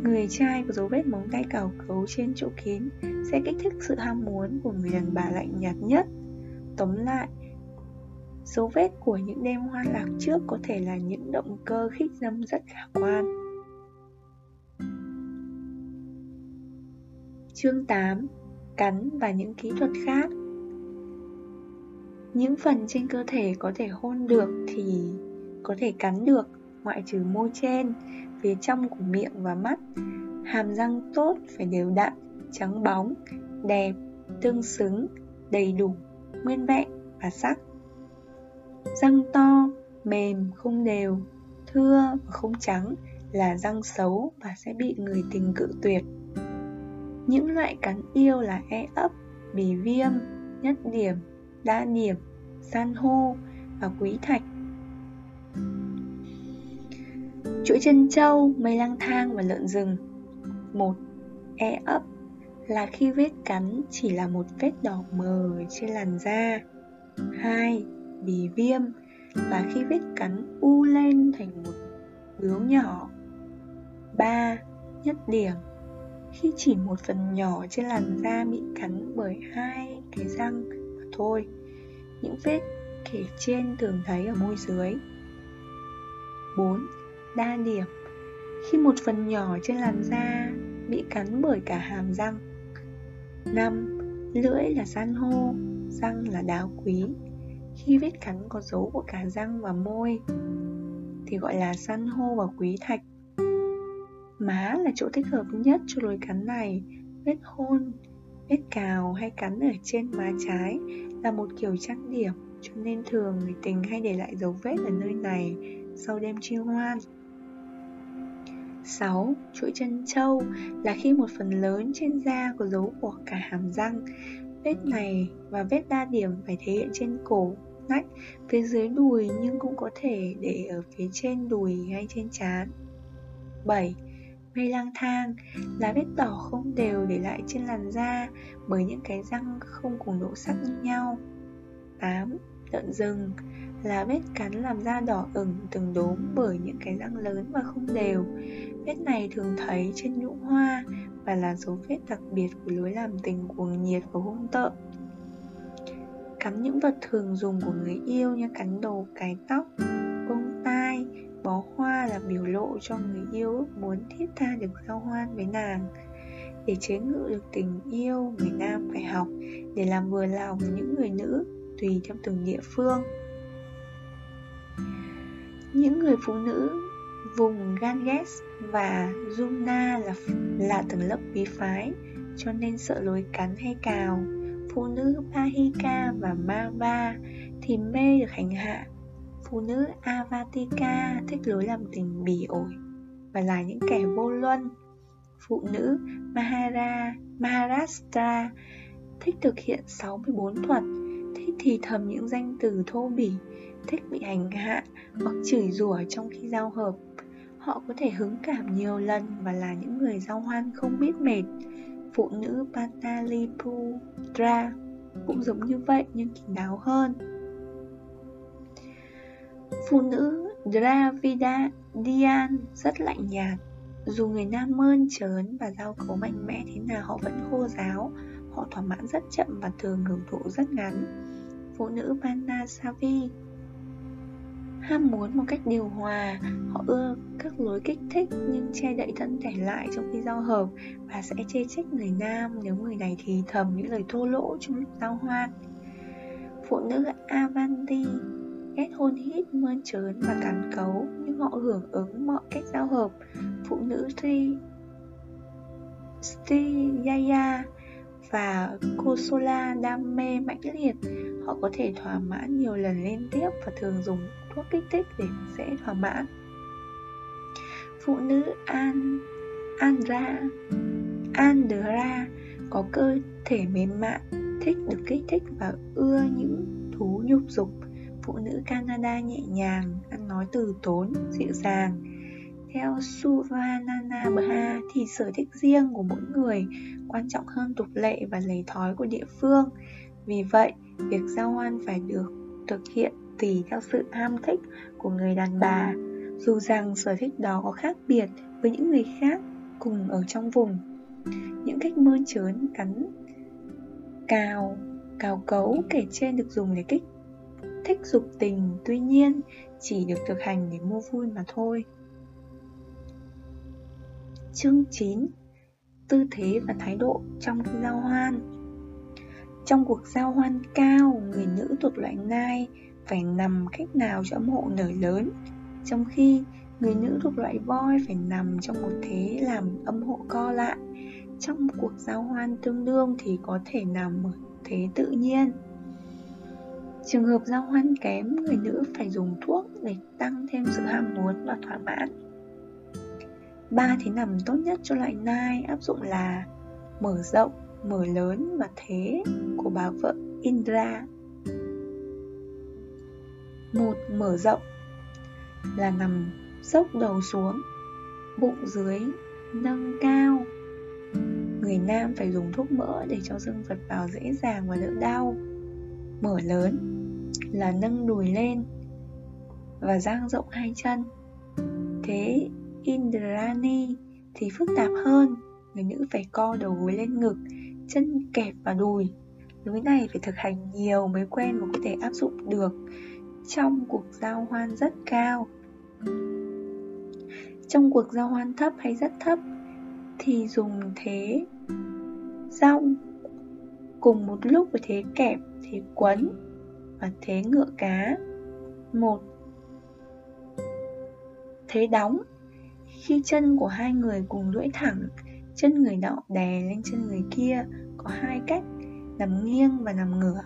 người 0.03 0.27
trai 0.27 0.63
có 0.67 0.73
dấu 0.73 0.87
vết 0.87 1.07
móng 1.07 1.27
tay 1.31 1.43
cào 1.49 1.71
cấu 1.87 2.05
trên 2.07 2.33
chỗ 2.35 2.49
kín 2.63 2.89
Sẽ 3.31 3.41
kích 3.45 3.55
thích 3.59 3.73
sự 3.79 3.95
ham 3.95 4.25
muốn 4.25 4.59
của 4.63 4.71
người 4.71 4.89
đàn 4.89 5.13
bà 5.13 5.29
lạnh 5.33 5.59
nhạt 5.59 5.75
nhất. 5.79 6.05
Tóm 6.77 6.95
lại, 6.95 7.27
dấu 8.45 8.67
vết 8.67 8.91
của 8.99 9.17
những 9.17 9.43
đêm 9.43 9.59
hoa 9.61 9.83
lạc 9.93 10.07
trước 10.19 10.37
có 10.47 10.57
thể 10.63 10.79
là 10.79 10.97
những 10.97 11.31
động 11.31 11.57
cơ 11.65 11.89
khích 11.89 12.11
dâm 12.21 12.41
rất 12.43 12.61
khả 12.67 12.99
quan. 13.01 13.48
Chương 17.61 17.85
8 17.85 18.27
Cắn 18.75 19.09
và 19.19 19.31
những 19.31 19.53
kỹ 19.53 19.71
thuật 19.79 19.91
khác 20.05 20.29
Những 22.33 22.55
phần 22.55 22.85
trên 22.87 23.07
cơ 23.07 23.23
thể 23.27 23.53
có 23.59 23.71
thể 23.75 23.87
hôn 23.87 24.27
được 24.27 24.65
thì 24.67 25.11
có 25.63 25.75
thể 25.77 25.93
cắn 25.99 26.25
được 26.25 26.47
ngoại 26.83 27.03
trừ 27.05 27.23
môi 27.23 27.49
trên, 27.53 27.93
phía 28.41 28.55
trong 28.61 28.89
của 28.89 29.03
miệng 29.09 29.31
và 29.35 29.55
mắt. 29.55 29.79
Hàm 30.45 30.75
răng 30.75 31.11
tốt 31.13 31.37
phải 31.57 31.65
đều 31.65 31.89
đặn, 31.89 32.13
trắng 32.51 32.83
bóng, 32.83 33.13
đẹp, 33.63 33.93
tương 34.41 34.63
xứng, 34.63 35.07
đầy 35.51 35.71
đủ, 35.71 35.95
nguyên 36.43 36.65
vẹn 36.65 36.87
và 37.21 37.29
sắc. 37.29 37.59
Răng 39.01 39.21
to, 39.33 39.69
mềm, 40.03 40.51
không 40.55 40.83
đều, 40.83 41.19
thưa 41.67 42.17
và 42.25 42.31
không 42.31 42.53
trắng 42.59 42.95
là 43.31 43.57
răng 43.57 43.83
xấu 43.83 44.31
và 44.43 44.49
sẽ 44.57 44.73
bị 44.73 44.95
người 44.97 45.23
tình 45.31 45.53
cự 45.55 45.67
tuyệt. 45.81 46.03
Những 47.29 47.51
loại 47.51 47.77
cắn 47.81 48.01
yêu 48.13 48.41
là 48.41 48.61
e 48.69 48.87
ấp, 48.95 49.11
bì 49.55 49.75
viêm, 49.75 50.11
nhất 50.61 50.75
điểm, 50.91 51.15
đa 51.63 51.85
điểm, 51.85 52.15
san 52.61 52.93
hô 52.93 53.35
và 53.81 53.91
quý 53.99 54.17
thạch. 54.21 54.41
Chuỗi 57.63 57.79
chân 57.81 58.09
trâu, 58.09 58.53
mây 58.57 58.77
lang 58.77 58.95
thang 58.99 59.35
và 59.35 59.41
lợn 59.41 59.67
rừng 59.67 59.97
một 60.73 60.95
E 61.57 61.79
ấp 61.85 62.03
là 62.67 62.85
khi 62.85 63.11
vết 63.11 63.31
cắn 63.45 63.81
chỉ 63.89 64.09
là 64.09 64.27
một 64.27 64.45
vết 64.59 64.71
đỏ 64.83 65.03
mờ 65.17 65.49
trên 65.69 65.89
làn 65.89 66.19
da 66.19 66.59
2. 67.37 67.85
Bì 68.25 68.49
viêm 68.55 68.81
là 69.35 69.65
khi 69.73 69.83
vết 69.83 70.01
cắn 70.15 70.59
u 70.61 70.83
lên 70.83 71.31
thành 71.37 71.63
một 71.63 71.73
bướu 72.39 72.59
nhỏ 72.59 73.09
3. 74.17 74.57
Nhất 75.03 75.15
điểm 75.27 75.53
khi 76.33 76.53
chỉ 76.57 76.75
một 76.75 76.99
phần 76.99 77.33
nhỏ 77.33 77.65
trên 77.69 77.85
làn 77.85 78.17
da 78.23 78.45
bị 78.45 78.61
cắn 78.75 79.11
bởi 79.15 79.39
hai 79.53 80.01
cái 80.11 80.27
răng 80.27 80.69
mà 80.69 81.03
thôi 81.13 81.47
những 82.21 82.35
vết 82.43 82.59
kể 83.11 83.23
trên 83.39 83.75
thường 83.79 84.01
thấy 84.05 84.25
ở 84.27 84.35
môi 84.35 84.55
dưới 84.57 84.93
4. 86.57 86.87
Đa 87.35 87.57
điểm 87.65 87.85
Khi 88.69 88.77
một 88.77 88.95
phần 89.05 89.27
nhỏ 89.27 89.57
trên 89.63 89.77
làn 89.77 90.03
da 90.03 90.51
bị 90.89 91.03
cắn 91.09 91.41
bởi 91.41 91.61
cả 91.65 91.77
hàm 91.77 92.13
răng 92.13 92.39
5. 93.45 93.99
Lưỡi 94.33 94.69
là 94.69 94.85
san 94.85 95.13
hô, 95.13 95.53
răng 95.89 96.23
là 96.31 96.41
đá 96.41 96.63
quý 96.83 97.05
Khi 97.75 97.97
vết 97.97 98.21
cắn 98.21 98.39
có 98.49 98.61
dấu 98.61 98.89
của 98.93 99.03
cả 99.07 99.25
răng 99.25 99.61
và 99.61 99.73
môi 99.73 100.19
thì 101.27 101.37
gọi 101.37 101.55
là 101.55 101.73
san 101.73 102.07
hô 102.07 102.35
và 102.35 102.45
quý 102.57 102.75
thạch 102.81 103.01
Má 104.39 104.75
là 104.83 104.91
chỗ 104.95 105.09
thích 105.13 105.25
hợp 105.27 105.45
nhất 105.51 105.81
cho 105.87 106.01
lối 106.01 106.17
cắn 106.27 106.45
này. 106.45 106.83
Vết 107.25 107.37
hôn, 107.43 107.91
vết 108.49 108.59
cào 108.71 109.13
hay 109.13 109.29
cắn 109.29 109.59
ở 109.59 109.71
trên 109.83 110.11
má 110.11 110.31
trái 110.47 110.79
là 111.23 111.31
một 111.31 111.49
kiểu 111.57 111.77
trang 111.77 112.11
điểm 112.11 112.33
Cho 112.61 112.73
nên 112.75 113.03
thường 113.05 113.39
người 113.39 113.55
tình 113.63 113.83
hay 113.83 114.01
để 114.01 114.13
lại 114.13 114.35
dấu 114.35 114.55
vết 114.63 114.75
ở 114.85 114.89
nơi 114.89 115.13
này 115.13 115.55
sau 115.95 116.19
đêm 116.19 116.35
chia 116.41 116.55
hoan. 116.57 116.97
6. 118.83 119.33
Chuỗi 119.53 119.71
chân 119.73 120.03
trâu 120.05 120.43
là 120.83 120.95
khi 120.97 121.13
một 121.13 121.29
phần 121.37 121.49
lớn 121.49 121.91
trên 121.93 122.19
da 122.19 122.53
có 122.57 122.67
dấu 122.67 122.93
của 123.01 123.13
cả 123.25 123.35
hàm 123.35 123.71
răng. 123.71 124.05
Vết 124.63 124.85
này 124.85 125.29
và 125.49 125.63
vết 125.63 125.89
đa 125.89 126.05
điểm 126.05 126.31
phải 126.45 126.57
thể 126.59 126.71
hiện 126.71 126.89
trên 126.93 127.17
cổ, 127.23 127.55
nách, 127.89 128.05
phía 128.49 128.61
dưới 128.61 128.87
đùi 128.87 129.29
nhưng 129.41 129.59
cũng 129.59 129.75
có 129.75 129.89
thể 129.95 130.35
để 130.39 130.65
ở 130.69 130.81
phía 130.95 131.07
trên 131.13 131.49
đùi 131.49 131.75
hay 131.91 132.05
trên 132.09 132.29
trán. 132.29 132.69
7 133.65 133.95
mây 134.55 134.69
lang 134.69 134.91
thang 134.95 135.33
là 135.79 135.93
vết 135.93 136.05
đỏ 136.15 136.47
không 136.51 136.75
đều 136.75 137.05
để 137.05 137.19
lại 137.19 137.43
trên 137.47 137.65
làn 137.65 137.91
da 137.91 138.27
bởi 138.67 138.85
những 138.85 139.01
cái 139.03 139.23
răng 139.31 139.59
không 139.59 139.99
cùng 140.05 140.19
độ 140.19 140.35
sắc 140.35 140.55
như 140.63 140.75
nhau 140.81 141.17
8. 141.99 142.37
Lợn 142.71 142.93
rừng 142.93 143.31
là 143.83 144.03
vết 144.03 144.19
cắn 144.33 144.51
làm 144.51 144.81
da 144.81 144.99
đỏ 144.99 145.27
ửng 145.33 145.55
từng 145.71 145.93
đốm 145.93 146.17
bởi 146.35 146.59
những 146.63 146.77
cái 146.85 146.97
răng 146.97 147.17
lớn 147.17 147.45
và 147.51 147.61
không 147.61 147.93
đều. 147.93 148.25
Vết 148.85 148.95
này 148.99 149.29
thường 149.31 149.55
thấy 149.57 149.91
trên 149.95 150.19
nhũ 150.19 150.35
hoa 150.35 150.83
và 151.25 151.35
là 151.35 151.55
dấu 151.55 151.79
vết 151.87 151.97
đặc 152.09 152.19
biệt 152.31 152.49
của 152.65 152.71
lối 152.71 152.91
làm 152.91 153.19
tình 153.19 153.47
cuồng 153.47 153.83
nhiệt 153.83 154.03
và 154.11 154.19
hung 154.19 154.47
tợn. 154.47 154.71
Cắn 156.39 156.63
những 156.63 156.79
vật 156.79 156.97
thường 157.01 157.35
dùng 157.35 157.61
của 157.61 157.73
người 157.83 158.01
yêu 158.05 158.35
như 158.35 158.49
cắn 158.53 158.81
đầu, 158.81 159.07
cái 159.15 159.37
tóc, 159.47 159.67
hoa 161.99 162.07
là 162.07 162.19
biểu 162.19 162.45
lộ 162.45 162.77
cho 162.81 162.97
người 162.97 163.25
yêu 163.31 163.51
ước 163.51 163.65
muốn 163.79 163.97
thiết 164.09 164.25
tha 164.35 164.55
được 164.59 164.71
giao 164.87 164.99
hoan 164.99 165.35
với 165.35 165.45
nàng. 165.45 165.87
Để 166.65 166.75
chế 166.79 166.99
ngự 166.99 167.25
được 167.29 167.43
tình 167.53 167.79
yêu, 167.91 168.33
người 168.37 168.49
nam 168.49 168.89
phải 168.93 169.03
học 169.03 169.27
để 169.75 169.85
làm 169.85 170.09
vừa 170.09 170.25
lòng 170.25 170.59
những 170.75 170.95
người 170.95 171.09
nữ 171.09 171.45
tùy 171.81 172.01
theo 172.03 172.17
từng 172.23 172.45
địa 172.45 172.59
phương. 172.61 173.03
Những 175.73 175.99
người 175.99 176.15
phụ 176.25 176.33
nữ 176.33 176.71
vùng 177.37 177.75
Ganges 177.81 178.29
và 178.59 179.13
Jumna 179.37 179.99
là, 180.05 180.13
là 180.59 180.83
tầng 180.89 181.01
lớp 181.01 181.17
quý 181.33 181.45
phái 181.45 181.93
cho 182.37 182.51
nên 182.51 182.77
sợ 182.77 183.01
lối 183.01 183.25
cắn 183.33 183.55
hay 183.55 183.75
cào. 183.81 184.23
Phụ 184.73 184.87
nữ 184.87 185.21
Pahika 185.33 186.13
và 186.19 186.33
Mava 186.33 187.15
thì 187.61 187.77
mê 187.77 188.19
được 188.19 188.31
hành 188.31 188.51
hạ 188.51 188.85
Phụ 189.49 189.59
nữ 189.59 189.85
Avatika 190.01 191.21
thích 191.27 191.39
lối 191.45 191.65
làm 191.65 191.83
tình 191.91 192.23
bỉ 192.23 192.45
ổi 192.49 192.69
và 193.33 193.41
là 193.41 193.61
những 193.61 193.79
kẻ 193.89 194.05
vô 194.05 194.29
luân. 194.29 194.69
Phụ 195.47 195.63
nữ 195.73 195.99
Mahara, 196.35 197.15
Maharashtra 197.39 198.51
thích 199.19 199.35
thực 199.41 199.59
hiện 199.59 199.79
64 199.87 200.63
thuật, 200.63 200.83
thích 201.35 201.55
thì 201.59 201.79
thầm 201.81 202.09
những 202.09 202.27
danh 202.27 202.57
từ 202.59 202.83
thô 202.87 203.09
bỉ, 203.09 203.31
thích 203.87 204.03
bị 204.09 204.23
hành 204.23 204.51
hạ 204.51 204.83
hoặc 205.23 205.35
chửi 205.45 205.71
rủa 205.71 205.99
trong 206.09 206.29
khi 206.29 206.49
giao 206.49 206.69
hợp. 206.69 206.95
Họ 207.57 207.81
có 207.87 207.93
thể 207.97 208.09
hứng 208.09 208.35
cảm 208.43 208.75
nhiều 208.75 208.97
lần 208.97 209.23
và 209.43 209.51
là 209.51 209.73
những 209.73 209.97
người 209.97 210.19
giao 210.19 210.39
hoan 210.39 210.71
không 210.75 210.99
biết 210.99 211.15
mệt. 211.19 211.43
Phụ 212.13 212.29
nữ 212.29 212.65
Pataliputra 212.73 214.73
cũng 215.27 215.43
giống 215.43 215.65
như 215.65 215.77
vậy 215.77 216.05
nhưng 216.13 216.29
kín 216.29 216.55
đáo 216.55 216.79
hơn. 216.83 217.38
Phụ 219.89 220.01
nữ 220.01 220.49
Dravida 220.65 221.69
Dian 221.93 222.57
rất 222.73 223.01
lạnh 223.01 223.27
nhạt. 223.27 223.57
Dù 224.05 224.27
người 224.27 224.45
nam 224.45 224.71
mơn 224.77 225.07
trớn 225.09 225.57
và 225.57 225.71
giao 225.71 225.93
cấu 225.93 226.15
mạnh 226.15 226.45
mẽ 226.45 226.63
thế 226.65 226.81
nào, 226.81 227.01
họ 227.05 227.17
vẫn 227.23 227.47
khô 227.51 227.67
giáo 227.67 228.11
Họ 228.51 228.67
thỏa 228.71 228.83
mãn 228.83 229.07
rất 229.07 229.23
chậm 229.31 229.59
và 229.61 229.71
thường 229.79 230.05
hưởng 230.05 230.21
thụ 230.31 230.39
rất 230.45 230.69
ngắn. 230.71 231.05
Phụ 231.77 231.89
nữ 231.89 232.17
Panasavi 232.21 233.29
Ham 234.79 235.07
muốn 235.07 235.37
một 235.37 235.43
cách 235.47 235.59
điều 235.65 235.87
hòa. 235.87 236.39
Họ 236.73 236.83
ưa 236.87 237.15
các 237.39 237.59
lối 237.59 237.79
kích 237.79 237.99
thích 238.09 238.29
nhưng 238.31 238.69
che 238.73 238.93
đậy 238.93 239.13
thân 239.15 239.39
thể 239.41 239.51
lại 239.57 239.87
trong 239.95 240.09
khi 240.13 240.21
giao 240.21 240.41
hợp 240.41 240.67
Và 241.13 241.21
sẽ 241.21 241.35
chê 241.47 241.65
trách 241.69 241.93
người 241.93 242.11
nam 242.19 242.59
nếu 242.63 242.75
người 242.75 242.95
này 242.95 243.17
thì 243.25 243.43
thầm 243.47 243.75
những 243.75 243.89
lời 243.91 244.03
thô 244.09 244.25
lỗ 244.25 244.57
trong 244.59 244.75
lúc 244.75 244.89
giao 245.01 245.15
hoan. 245.21 245.49
Phụ 246.69 246.79
nữ 246.79 247.05
Avanti 247.27 248.05
ghét 248.79 248.89
hôn 248.97 249.15
hít, 249.15 249.53
mơn 249.53 249.81
trớn 249.83 250.19
và 250.19 250.39
cắn 250.43 250.71
cấu 250.75 251.07
Nhưng 251.25 251.37
họ 251.39 251.49
hưởng 251.49 251.91
ứng 251.91 252.27
mọi 252.27 252.41
cách 252.51 252.63
giao 252.73 252.87
hợp. 252.87 253.11
Phụ 253.65 253.79
nữ 253.81 254.07
Sri 254.17 254.57
Sri 256.21 256.89
Yaya 257.05 257.63
và 258.31 258.77
Kosola 258.97 259.75
đam 259.81 260.15
mê 260.15 260.39
mãnh 260.39 260.59
liệt. 260.73 260.95
Họ 261.45 261.57
có 261.61 261.69
thể 261.73 261.93
thỏa 262.03 262.19
mãn 262.19 262.57
nhiều 262.57 262.75
lần 262.75 263.03
liên 263.03 263.27
tiếp 263.31 263.49
và 263.65 263.71
thường 263.79 264.01
dùng 264.03 264.19
thuốc 264.55 264.65
kích 264.71 264.83
thích 264.91 265.05
để 265.17 265.25
dễ 265.57 265.65
thỏa 265.85 265.93
mãn. 265.93 266.25
Phụ 268.05 268.17
nữ 268.17 268.43
An 268.65 269.19
Andra 269.79 270.39
Andra 271.33 272.27
có 272.69 272.85
cơ 272.91 273.17
thể 273.45 273.65
mềm 273.73 273.99
mại, 273.99 274.19
thích 274.61 274.77
được 274.89 274.99
kích 275.07 275.23
thích 275.27 275.43
và 275.59 275.73
ưa 275.95 276.21
những 276.37 276.65
thú 276.97 277.21
nhục 277.25 277.41
dục 277.47 277.69
phụ 278.33 278.39
nữ 278.39 278.61
Canada 278.65 279.19
nhẹ 279.19 279.39
nhàng, 279.47 279.83
ăn 280.09 280.27
nói 280.27 280.45
từ 280.51 280.75
tốn, 280.83 281.13
dịu 281.29 281.53
dàng. 281.53 282.03
Theo 282.73 282.97
Suvanana 283.01 284.29
Bha 284.35 284.79
thì 284.93 285.05
sở 285.07 285.31
thích 285.35 285.49
riêng 285.53 285.89
của 285.93 286.03
mỗi 286.03 286.19
người 286.35 286.65
quan 287.07 287.27
trọng 287.29 287.47
hơn 287.47 287.73
tục 287.73 287.87
lệ 287.93 288.25
và 288.31 288.39
lề 288.39 288.63
thói 288.67 288.95
của 288.95 289.05
địa 289.05 289.23
phương. 289.39 289.69
Vì 290.25 290.43
vậy, 290.51 290.73
việc 290.97 291.21
giao 291.35 291.51
hoan 291.51 291.79
phải 291.85 291.99
được 291.99 292.31
thực 292.67 292.81
hiện 292.93 293.13
tùy 293.39 293.63
theo 293.69 293.79
sự 293.91 294.05
ham 294.11 294.35
thích 294.43 294.59
của 294.97 295.09
người 295.09 295.35
đàn 295.35 295.59
bà, 295.59 295.93
dù 296.37 296.59
rằng 296.59 296.95
sở 296.95 297.15
thích 297.19 297.39
đó 297.39 297.61
có 297.63 297.71
khác 297.71 297.97
biệt 298.07 298.29
với 298.61 298.71
những 298.71 298.91
người 298.91 299.05
khác 299.19 299.41
cùng 299.79 300.09
ở 300.09 300.23
trong 300.27 300.49
vùng. 300.49 300.77
Những 301.65 301.79
cách 301.79 301.97
mơ 301.97 302.17
trớn 302.27 302.67
cắn 302.73 303.05
cào, 304.27 304.77
cào 305.19 305.43
cấu 305.45 305.81
kể 305.89 306.05
trên 306.11 306.35
được 306.35 306.51
dùng 306.51 306.75
để 306.75 306.83
kích 306.83 307.03
thích 307.89 308.05
dục 308.05 308.29
tình, 308.39 308.77
tuy 308.85 308.99
nhiên 308.99 309.41
chỉ 309.79 310.05
được 310.05 310.19
thực 310.27 310.41
hành 310.41 310.69
để 310.71 310.79
mua 310.79 311.01
vui 311.11 311.27
mà 311.27 311.43
thôi. 311.47 311.85
Chương 314.53 314.83
9 314.91 315.27
Tư 316.07 316.25
thế 316.31 316.59
và 316.67 316.75
thái 316.79 316.95
độ 316.95 317.21
trong 317.39 317.59
giao 317.83 317.99
hoan. 317.99 318.39
Trong 319.65 319.85
cuộc 319.85 320.07
giao 320.07 320.31
hoan 320.31 320.61
cao, 320.75 321.21
người 321.29 321.45
nữ 321.57 321.75
thuộc 321.81 321.97
loại 321.97 322.15
nai 322.15 322.67
phải 323.07 323.23
nằm 323.23 323.65
cách 323.71 323.95
nào 323.95 324.21
cho 324.25 324.37
ấm 324.37 324.49
hộ 324.49 324.69
nở 324.77 324.91
lớn 324.99 325.29
Trong 325.85 326.05
khi 326.05 326.43
người 326.79 326.95
nữ 326.95 327.19
thuộc 327.21 327.37
loại 327.37 327.59
voi 327.59 327.97
phải 328.07 328.15
nằm 328.15 328.59
trong 328.59 328.81
một 328.81 328.91
thế 329.01 329.39
làm 329.41 329.85
âm 329.85 330.01
hộ 330.01 330.19
co 330.27 330.51
lại. 330.51 330.77
Trong 331.39 331.67
cuộc 331.77 331.93
giao 331.97 332.21
hoan 332.21 332.57
tương 332.57 332.85
đương 332.85 333.15
thì 333.19 333.39
có 333.41 333.59
thể 333.65 333.85
nằm 333.85 334.23
ở 334.23 334.31
thế 334.63 334.87
tự 334.95 335.11
nhiên. 335.11 335.51
Trường 337.11 337.25
hợp 337.25 337.41
giao 337.45 337.61
hoan 337.61 337.95
kém, 337.95 338.35
người 338.35 338.57
nữ 338.57 338.83
phải 338.97 339.09
dùng 339.09 339.35
thuốc 339.41 339.65
để 339.83 339.95
tăng 340.17 340.45
thêm 340.51 340.65
sự 340.67 340.81
ham 340.81 341.13
muốn 341.15 341.45
và 341.45 341.57
thỏa 341.63 341.77
mãn. 341.77 342.09
Ba 343.71 343.97
thế 344.03 344.11
nằm 344.11 344.37
tốt 344.45 344.53
nhất 344.53 344.79
cho 344.83 344.95
loại 344.95 345.13
nai 345.13 345.63
áp 345.67 345.83
dụng 345.83 346.01
là 346.01 346.45
mở 346.99 347.21
rộng, 347.23 347.51
mở 347.83 348.05
lớn 348.05 348.57
và 348.57 348.69
thế 348.75 349.23
của 349.57 349.69
bà 349.69 349.89
vợ 349.89 350.15
Indra. 350.41 351.05
Một 353.73 353.95
mở 354.17 354.37
rộng 354.37 354.61
là 355.77 355.91
nằm 355.91 356.31
dốc 356.63 356.87
đầu 356.95 357.21
xuống, 357.21 357.61
bụng 358.39 358.65
dưới 358.65 358.99
nâng 359.53 359.93
cao. 360.01 360.45
Người 361.61 361.77
nam 361.87 362.13
phải 362.17 362.31
dùng 362.31 362.51
thuốc 362.53 362.71
mỡ 362.71 363.05
để 363.05 363.19
cho 363.23 363.39
dương 363.39 363.63
vật 363.69 363.77
vào 363.89 364.07
dễ 364.07 364.33
dàng 364.33 364.69
và 364.69 364.75
đỡ 364.75 364.89
đau. 364.99 365.35
Mở 366.21 366.39
lớn 366.43 366.98
là 367.51 367.71
nâng 367.71 368.07
đùi 368.07 368.27
lên 368.27 368.63
và 369.79 369.99
dang 369.99 370.29
rộng 370.29 370.45
hai 370.49 370.73
chân. 370.75 371.03
Thế 372.03 372.49
Indrani 372.83 373.95
thì 374.33 374.49
phức 374.57 374.69
tạp 374.77 374.91
hơn, 375.05 375.35
người 375.73 375.83
nữ 375.83 376.05
phải 376.11 376.25
co 376.31 376.55
đầu 376.55 376.73
gối 376.73 376.93
lên 376.93 377.19
ngực, 377.19 377.37
chân 377.87 378.25
kẹp 378.33 378.53
vào 378.63 378.75
đùi. 378.75 379.09
Lối 379.63 379.81
này 379.81 380.07
phải 380.11 380.19
thực 380.23 380.35
hành 380.35 380.71
nhiều 380.73 381.07
mới 381.07 381.25
quen 381.29 381.59
và 381.59 381.67
có 381.73 381.79
thể 381.83 381.95
áp 382.01 382.13
dụng 382.13 382.49
được 382.49 382.71
trong 383.47 383.85
cuộc 383.87 384.03
giao 384.11 384.47
hoan 384.49 384.75
rất 384.75 384.93
cao. 385.05 385.47
Trong 387.67 387.91
cuộc 387.91 388.13
giao 388.13 388.27
hoan 388.27 388.53
thấp 388.53 388.73
hay 388.77 388.95
rất 388.95 389.11
thấp 389.19 389.39
thì 390.19 390.47
dùng 390.47 390.81
thế 390.95 391.45
rong 392.49 392.95
cùng 393.99 394.25
một 394.25 394.37
lúc 394.41 394.69
với 394.71 394.81
thế 394.83 395.03
kẹp, 395.15 395.39
thế 395.63 395.81
quấn 395.95 396.29
và 396.99 397.11
thế 397.21 397.43
ngựa 397.43 397.67
cá. 397.77 398.17
một 398.93 399.21
Thế 401.67 401.87
đóng 401.87 402.17
khi 402.85 403.21
chân 403.25 403.57
của 403.57 403.67
hai 403.67 403.93
người 403.93 404.25
cùng 404.29 404.51
duỗi 404.53 404.69
thẳng, 404.73 405.07
chân 405.55 405.83
người 405.83 405.97
nọ 405.97 406.23
đè 406.29 406.61
lên 406.61 406.81
chân 406.83 407.07
người 407.07 407.23
kia 407.31 407.65
có 407.97 408.09
hai 408.09 408.41
cách, 408.47 408.63
nằm 409.17 409.45
nghiêng 409.45 409.83
và 409.83 409.93
nằm 409.93 410.19
ngửa. 410.19 410.41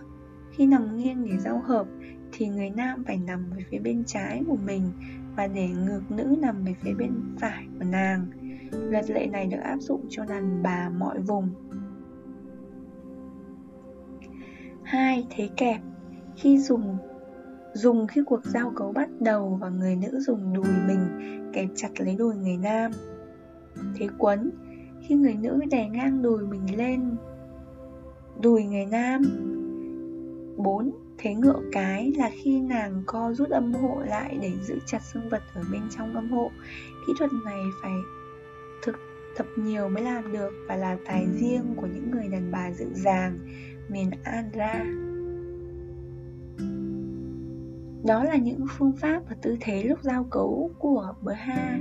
Khi 0.52 0.66
nằm 0.66 0.96
nghiêng 0.96 1.24
để 1.24 1.38
giao 1.38 1.62
hợp 1.64 1.86
thì 2.32 2.48
người 2.48 2.70
nam 2.70 3.04
phải 3.06 3.16
nằm 3.16 3.50
về 3.50 3.64
phía 3.70 3.78
bên 3.78 4.04
trái 4.06 4.42
của 4.46 4.56
mình 4.56 4.90
và 5.36 5.46
để 5.46 5.68
ngược 5.68 6.02
nữ 6.10 6.36
nằm 6.40 6.64
về 6.64 6.74
phía 6.80 6.94
bên 6.94 7.12
phải 7.40 7.66
của 7.78 7.84
nàng. 7.84 8.26
Luật 8.70 9.10
lệ 9.10 9.26
này 9.26 9.46
được 9.46 9.60
áp 9.62 9.76
dụng 9.80 10.06
cho 10.08 10.24
đàn 10.24 10.62
bà 10.62 10.88
mọi 10.98 11.20
vùng. 11.20 11.50
2. 14.82 15.26
Thế 15.30 15.48
kẹp 15.56 15.80
khi 16.36 16.58
dùng 16.58 16.98
dùng 17.72 18.06
khi 18.06 18.22
cuộc 18.26 18.44
giao 18.44 18.72
cấu 18.76 18.92
bắt 18.92 19.08
đầu 19.20 19.58
và 19.60 19.68
người 19.68 19.96
nữ 19.96 20.20
dùng 20.20 20.54
đùi 20.54 20.72
mình 20.86 21.00
kẹp 21.52 21.68
chặt 21.74 21.88
lấy 21.98 22.14
đùi 22.14 22.34
người 22.34 22.56
nam. 22.56 22.90
Thế 23.94 24.08
quấn, 24.18 24.50
khi 25.02 25.14
người 25.14 25.34
nữ 25.34 25.60
đè 25.70 25.88
ngang 25.88 26.22
đùi 26.22 26.46
mình 26.46 26.76
lên 26.76 27.16
đùi 28.42 28.64
người 28.64 28.86
nam. 28.86 29.22
4. 30.56 30.90
Thế 31.18 31.34
ngựa 31.34 31.60
cái 31.72 32.12
là 32.16 32.30
khi 32.42 32.60
nàng 32.60 33.02
co 33.06 33.32
rút 33.32 33.50
âm 33.50 33.72
hộ 33.72 34.02
lại 34.06 34.38
để 34.42 34.52
giữ 34.62 34.78
chặt 34.86 35.02
xương 35.02 35.28
vật 35.28 35.42
ở 35.54 35.62
bên 35.72 35.82
trong 35.96 36.14
âm 36.14 36.30
hộ. 36.30 36.50
Kỹ 37.06 37.12
thuật 37.18 37.30
này 37.44 37.60
phải 37.82 37.92
thực 38.82 38.96
tập 39.36 39.46
nhiều 39.56 39.88
mới 39.88 40.02
làm 40.02 40.32
được 40.32 40.52
và 40.68 40.76
là 40.76 40.96
tài 41.04 41.26
riêng 41.40 41.74
của 41.76 41.86
những 41.86 42.10
người 42.10 42.28
đàn 42.28 42.50
bà 42.52 42.72
dịu 42.72 42.88
dàng 42.92 43.38
miền 43.88 44.10
Andhra. 44.24 44.84
Đó 48.06 48.24
là 48.24 48.36
những 48.36 48.66
phương 48.78 48.92
pháp 48.92 49.22
và 49.28 49.36
tư 49.42 49.56
thế 49.60 49.82
lúc 49.82 50.02
giao 50.02 50.24
cấu 50.24 50.70
của 50.78 51.14
Bha 51.22 51.78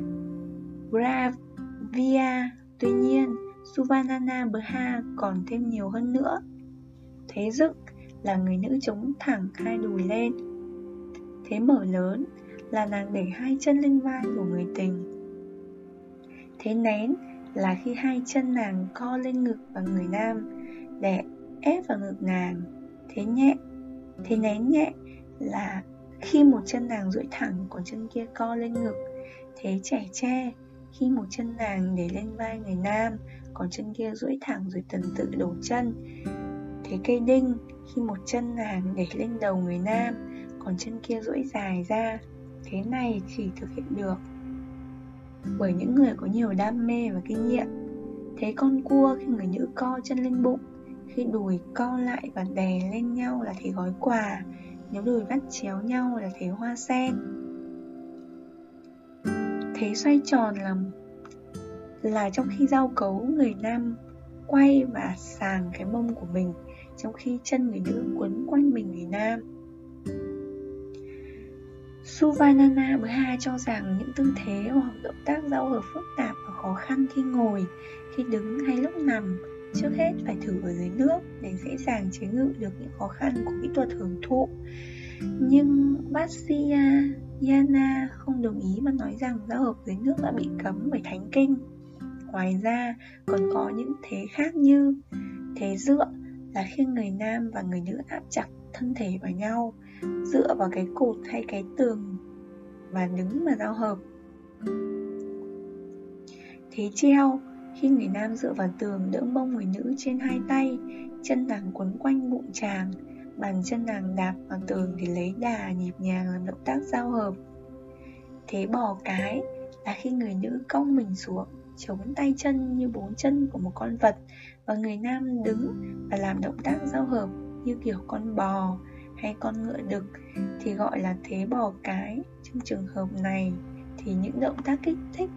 Gravia. 0.91 2.49
Tuy 2.79 2.91
nhiên, 2.91 3.35
Suvanana 3.75 4.45
Bha 4.45 5.01
còn 5.15 5.43
thêm 5.47 5.69
nhiều 5.69 5.89
hơn 5.89 6.13
nữa. 6.13 6.41
Thế 7.27 7.51
dựng 7.51 7.73
là 8.23 8.35
người 8.35 8.57
nữ 8.57 8.77
chống 8.81 9.13
thẳng 9.19 9.47
hai 9.53 9.77
đùi 9.77 10.03
lên. 10.03 10.33
Thế 11.45 11.59
mở 11.59 11.85
lớn 11.85 12.25
là 12.71 12.85
nàng 12.85 13.13
để 13.13 13.25
hai 13.35 13.57
chân 13.59 13.79
lên 13.79 13.99
vai 13.99 14.23
của 14.35 14.43
người 14.43 14.65
tình. 14.75 15.03
Thế 16.59 16.73
nén 16.73 17.15
là 17.53 17.77
khi 17.83 17.93
hai 17.93 18.21
chân 18.25 18.53
nàng 18.53 18.87
co 18.93 19.17
lên 19.17 19.43
ngực 19.43 19.57
và 19.73 19.81
người 19.81 20.07
nam 20.11 20.49
để 20.99 21.21
ép 21.61 21.87
vào 21.87 21.99
ngực 21.99 22.21
nàng. 22.21 22.61
Thế 23.09 23.25
nhẹ, 23.25 23.55
thế 24.23 24.35
nén 24.35 24.69
nhẹ 24.69 24.93
là 25.39 25.83
khi 26.23 26.43
một 26.43 26.61
chân 26.65 26.87
nàng 26.87 27.11
duỗi 27.11 27.27
thẳng 27.31 27.65
còn 27.69 27.83
chân 27.83 28.07
kia 28.07 28.25
co 28.35 28.55
lên 28.55 28.73
ngực, 28.73 28.95
Thế 29.55 29.79
trẻ 29.83 30.05
tre, 30.11 30.51
Khi 30.91 31.09
một 31.09 31.25
chân 31.29 31.55
nàng 31.57 31.95
để 31.95 32.09
lên 32.13 32.35
vai 32.37 32.59
người 32.59 32.75
nam, 32.75 33.13
Còn 33.53 33.69
chân 33.69 33.93
kia 33.93 34.11
duỗi 34.15 34.37
thẳng 34.41 34.69
rồi 34.69 34.83
tuần 34.89 35.01
tự 35.15 35.29
đổ 35.37 35.53
chân. 35.61 35.93
Thế 36.83 36.97
cây 37.03 37.19
đinh, 37.19 37.57
Khi 37.93 38.01
một 38.01 38.17
chân 38.25 38.55
nàng 38.55 38.93
để 38.95 39.07
lên 39.15 39.29
đầu 39.41 39.57
người 39.57 39.79
nam, 39.79 40.13
Còn 40.59 40.77
chân 40.77 40.99
kia 41.03 41.19
duỗi 41.21 41.43
dài 41.53 41.85
ra, 41.89 42.19
Thế 42.63 42.83
này 42.85 43.21
chỉ 43.37 43.49
thực 43.55 43.69
hiện 43.75 43.85
được. 43.95 44.17
Bởi 45.59 45.73
những 45.73 45.95
người 45.95 46.13
có 46.17 46.27
nhiều 46.27 46.53
đam 46.53 46.87
mê 46.87 47.09
và 47.09 47.21
kinh 47.25 47.47
nghiệm, 47.47 47.67
Thế 48.37 48.53
con 48.55 48.81
cua 48.81 49.15
khi 49.19 49.25
người 49.25 49.47
nữ 49.47 49.67
co 49.75 49.99
chân 50.03 50.17
lên 50.17 50.43
bụng, 50.43 50.59
Khi 51.07 51.25
đùi 51.25 51.59
co 51.73 51.97
lại 51.97 52.29
và 52.33 52.45
đè 52.53 52.79
lên 52.91 53.13
nhau 53.13 53.41
là 53.43 53.53
thế 53.63 53.69
gói 53.71 53.93
quà 53.99 54.43
những 54.93 55.05
đùi 55.05 55.23
vắt 55.23 55.39
chéo 55.49 55.81
nhau 55.81 56.17
là 56.21 56.29
thế 56.39 56.47
hoa 56.47 56.75
sen. 56.75 57.15
Thế 59.75 59.93
xoay 59.95 60.21
tròn 60.25 60.55
là 60.55 60.75
là 62.01 62.29
trong 62.29 62.47
khi 62.57 62.67
giao 62.67 62.91
cấu 62.95 63.27
người 63.35 63.53
nam 63.61 63.95
quay 64.47 64.85
và 64.93 65.13
sàng 65.17 65.69
cái 65.73 65.85
mông 65.85 66.15
của 66.15 66.27
mình 66.33 66.53
trong 66.97 67.13
khi 67.13 67.39
chân 67.43 67.67
người 67.67 67.81
nữ 67.85 68.03
quấn 68.17 68.45
quanh 68.47 68.71
mình 68.71 68.91
người 68.91 69.05
nam. 69.05 69.39
Suvanana 72.03 72.97
hai 73.07 73.37
cho 73.39 73.57
rằng 73.57 73.97
những 73.99 74.11
tư 74.15 74.33
thế 74.45 74.69
hoặc 74.73 74.93
động 75.03 75.15
tác 75.25 75.43
giao 75.49 75.69
hợp 75.69 75.81
phức 75.93 76.03
tạp 76.17 76.35
và 76.47 76.53
khó 76.53 76.73
khăn 76.73 77.05
khi 77.13 77.21
ngồi, 77.21 77.65
khi 78.15 78.23
đứng 78.23 78.59
hay 78.59 78.77
lúc 78.77 78.91
nằm 78.97 79.37
Trước 79.75 79.89
hết 79.97 80.11
phải 80.25 80.37
thử 80.41 80.61
ở 80.63 80.73
dưới 80.73 80.89
nước 80.89 81.19
để 81.41 81.53
dễ 81.65 81.77
dàng 81.77 82.09
chế 82.11 82.27
ngự 82.27 82.53
được 82.59 82.73
những 82.79 82.91
khó 82.99 83.07
khăn 83.07 83.33
của 83.45 83.51
kỹ 83.61 83.69
thuật 83.75 83.89
hưởng 83.93 84.21
thụ. 84.27 84.49
Nhưng 85.39 85.95
Vatsiyana 86.11 87.29
à, 87.75 88.09
không 88.11 88.41
đồng 88.41 88.59
ý 88.59 88.79
mà 88.81 88.91
nói 88.91 89.15
rằng 89.19 89.39
giao 89.49 89.63
hợp 89.63 89.75
dưới 89.85 89.95
nước 90.01 90.15
đã 90.23 90.31
bị 90.31 90.49
cấm 90.63 90.89
bởi 90.91 91.01
thánh 91.03 91.29
kinh. 91.31 91.55
Ngoài 92.31 92.59
ra, 92.63 92.95
còn 93.25 93.41
có 93.53 93.71
những 93.75 93.93
thế 94.03 94.25
khác 94.35 94.55
như 94.55 94.95
Thế 95.55 95.77
dựa 95.77 96.05
là 96.53 96.65
khi 96.75 96.85
người 96.85 97.11
nam 97.11 97.51
và 97.53 97.61
người 97.61 97.81
nữ 97.81 97.97
áp 98.07 98.21
chặt 98.29 98.47
thân 98.73 98.93
thể 98.93 99.19
vào 99.21 99.31
nhau, 99.31 99.73
Dựa 100.25 100.55
vào 100.57 100.69
cái 100.71 100.87
cột 100.95 101.17
hay 101.31 101.45
cái 101.47 101.63
tường 101.77 102.17
và 102.91 103.07
đứng 103.17 103.45
mà 103.45 103.55
giao 103.59 103.73
hợp. 103.73 103.97
Thế 106.71 106.89
treo 106.95 107.39
khi 107.75 107.89
người 107.89 108.07
nam 108.07 108.35
dựa 108.35 108.53
vào 108.53 108.69
tường 108.79 109.11
đỡ 109.11 109.21
mông 109.21 109.53
người 109.53 109.65
nữ 109.65 109.93
trên 109.97 110.19
hai 110.19 110.39
tay, 110.47 110.77
chân 111.23 111.47
nàng 111.47 111.71
quấn 111.73 111.97
quanh 111.99 112.29
bụng 112.29 112.49
chàng, 112.53 112.91
bàn 113.37 113.61
chân 113.65 113.85
nàng 113.85 114.15
đạp 114.15 114.33
vào 114.47 114.59
tường 114.67 114.95
để 114.97 115.05
lấy 115.07 115.33
đà 115.39 115.71
nhịp 115.71 115.93
nhàng 115.99 116.29
làm 116.29 116.45
động 116.45 116.63
tác 116.65 116.79
giao 116.81 117.09
hợp. 117.09 117.33
Thế 118.47 118.65
bò 118.65 118.97
cái 119.03 119.41
là 119.85 119.95
khi 120.01 120.11
người 120.11 120.35
nữ 120.35 120.61
cong 120.69 120.95
mình 120.95 121.15
xuống, 121.15 121.47
chống 121.77 122.13
tay 122.15 122.33
chân 122.37 122.77
như 122.77 122.87
bốn 122.87 123.15
chân 123.15 123.47
của 123.51 123.59
một 123.59 123.71
con 123.75 123.97
vật 123.97 124.15
và 124.65 124.75
người 124.75 124.97
nam 124.97 125.43
đứng 125.43 125.73
và 126.11 126.17
làm 126.17 126.41
động 126.41 126.57
tác 126.63 126.77
giao 126.85 127.05
hợp 127.05 127.29
như 127.65 127.75
kiểu 127.83 127.97
con 128.07 128.35
bò 128.35 128.77
hay 129.17 129.35
con 129.39 129.63
ngựa 129.63 129.81
đực 129.89 130.05
thì 130.59 130.73
gọi 130.73 130.99
là 130.99 131.15
thế 131.23 131.45
bò 131.45 131.73
cái 131.83 132.21
trong 132.43 132.59
trường 132.63 132.87
hợp 132.87 133.07
này 133.21 133.53
thì 133.97 134.13
những 134.13 134.39
động 134.39 134.57
tác 134.65 134.79
kích 134.83 134.97
thích 135.13 135.29